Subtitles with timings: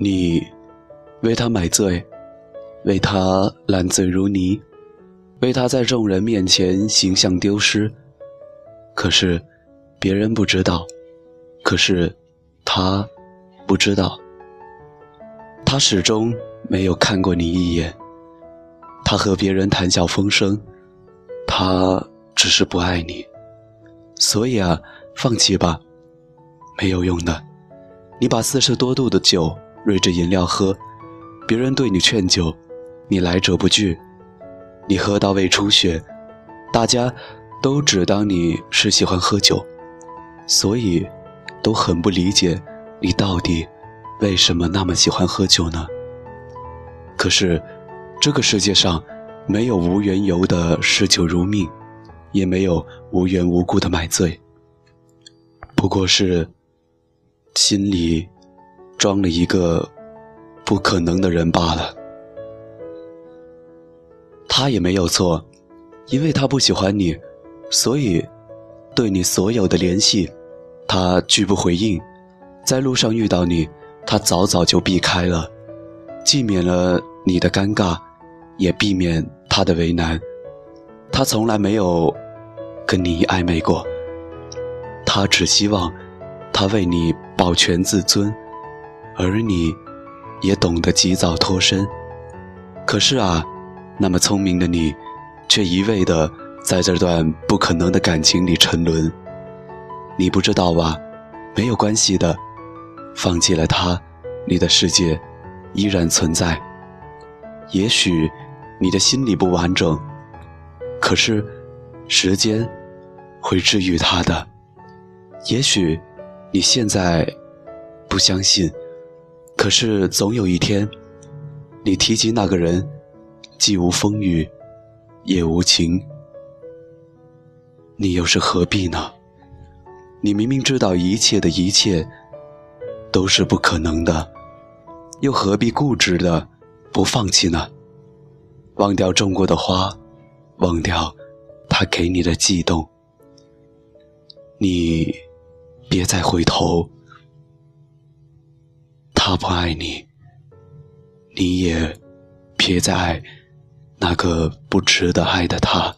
[0.00, 0.40] 你
[1.22, 2.00] 为他买醉，
[2.84, 4.60] 为他烂醉如泥，
[5.40, 7.92] 为他在众人面前形象丢失。
[8.94, 9.42] 可是
[9.98, 10.86] 别人不知道，
[11.64, 12.14] 可是
[12.64, 13.04] 他
[13.66, 14.16] 不知道，
[15.66, 16.32] 他始终
[16.68, 17.92] 没有看过你一眼。
[19.04, 20.56] 他和别人谈笑风生，
[21.44, 22.00] 他
[22.36, 23.26] 只是不爱你。
[24.14, 24.80] 所以啊，
[25.16, 25.80] 放弃吧，
[26.80, 27.42] 没有用的。
[28.20, 29.52] 你把四十多度的酒。
[29.84, 30.76] 睿智饮料喝，
[31.46, 32.54] 别人对你劝酒，
[33.08, 33.96] 你来者不拒；
[34.86, 36.02] 你喝到胃出血，
[36.72, 37.12] 大家
[37.62, 39.64] 都只当你是喜欢喝酒，
[40.46, 41.06] 所以
[41.62, 42.60] 都很不理解
[43.00, 43.66] 你到底
[44.20, 45.86] 为什么那么喜欢喝酒呢？
[47.16, 47.62] 可是
[48.20, 49.02] 这个世界上
[49.46, 51.68] 没有无缘由的嗜酒如命，
[52.32, 54.38] 也没有无缘无故的买醉，
[55.74, 56.46] 不过是
[57.54, 58.28] 心里。
[58.98, 59.88] 装了一个
[60.64, 61.94] 不可能的人罢了。
[64.48, 65.42] 他也没有错，
[66.08, 67.16] 因为他不喜欢你，
[67.70, 68.22] 所以
[68.94, 70.28] 对你所有的联系，
[70.88, 71.98] 他拒不回应。
[72.66, 73.66] 在路上遇到你，
[74.04, 75.48] 他早早就避开了，
[76.24, 77.96] 既免了你的尴尬，
[78.58, 80.20] 也避免他的为难。
[81.12, 82.14] 他从来没有
[82.86, 83.86] 跟你暧昧过，
[85.06, 85.90] 他只希望
[86.52, 88.34] 他为你保全自尊。
[89.18, 89.74] 而你，
[90.40, 91.84] 也懂得及早脱身。
[92.86, 93.44] 可是啊，
[93.98, 94.94] 那么聪明的你，
[95.48, 96.30] 却一味的
[96.62, 99.12] 在这段不可能的感情里沉沦。
[100.16, 100.96] 你不知道吧？
[101.56, 102.36] 没有关系的，
[103.14, 104.00] 放弃了他，
[104.46, 105.20] 你的世界
[105.72, 106.60] 依然存在。
[107.72, 108.30] 也许
[108.80, 110.00] 你的心里不完整，
[111.00, 111.44] 可是
[112.06, 112.66] 时间
[113.40, 114.46] 会治愈他的。
[115.50, 116.00] 也许
[116.52, 117.28] 你现在
[118.08, 118.70] 不相信。
[119.58, 120.88] 可是总有一天，
[121.84, 122.88] 你提及那个人，
[123.58, 124.48] 既无风雨，
[125.24, 126.00] 也无情，
[127.96, 129.10] 你又是何必呢？
[130.20, 132.08] 你明明知道一切的一切
[133.10, 134.32] 都是不可能的，
[135.22, 136.46] 又何必固执的
[136.92, 137.68] 不放弃呢？
[138.76, 139.92] 忘掉种过的花，
[140.58, 141.12] 忘掉
[141.68, 142.88] 他给你的悸动，
[144.58, 145.12] 你
[145.90, 146.88] 别再回头。
[149.38, 150.04] 他不爱你，
[151.36, 151.96] 你也
[152.56, 153.22] 别再爱
[153.96, 155.94] 那个不值得爱的他。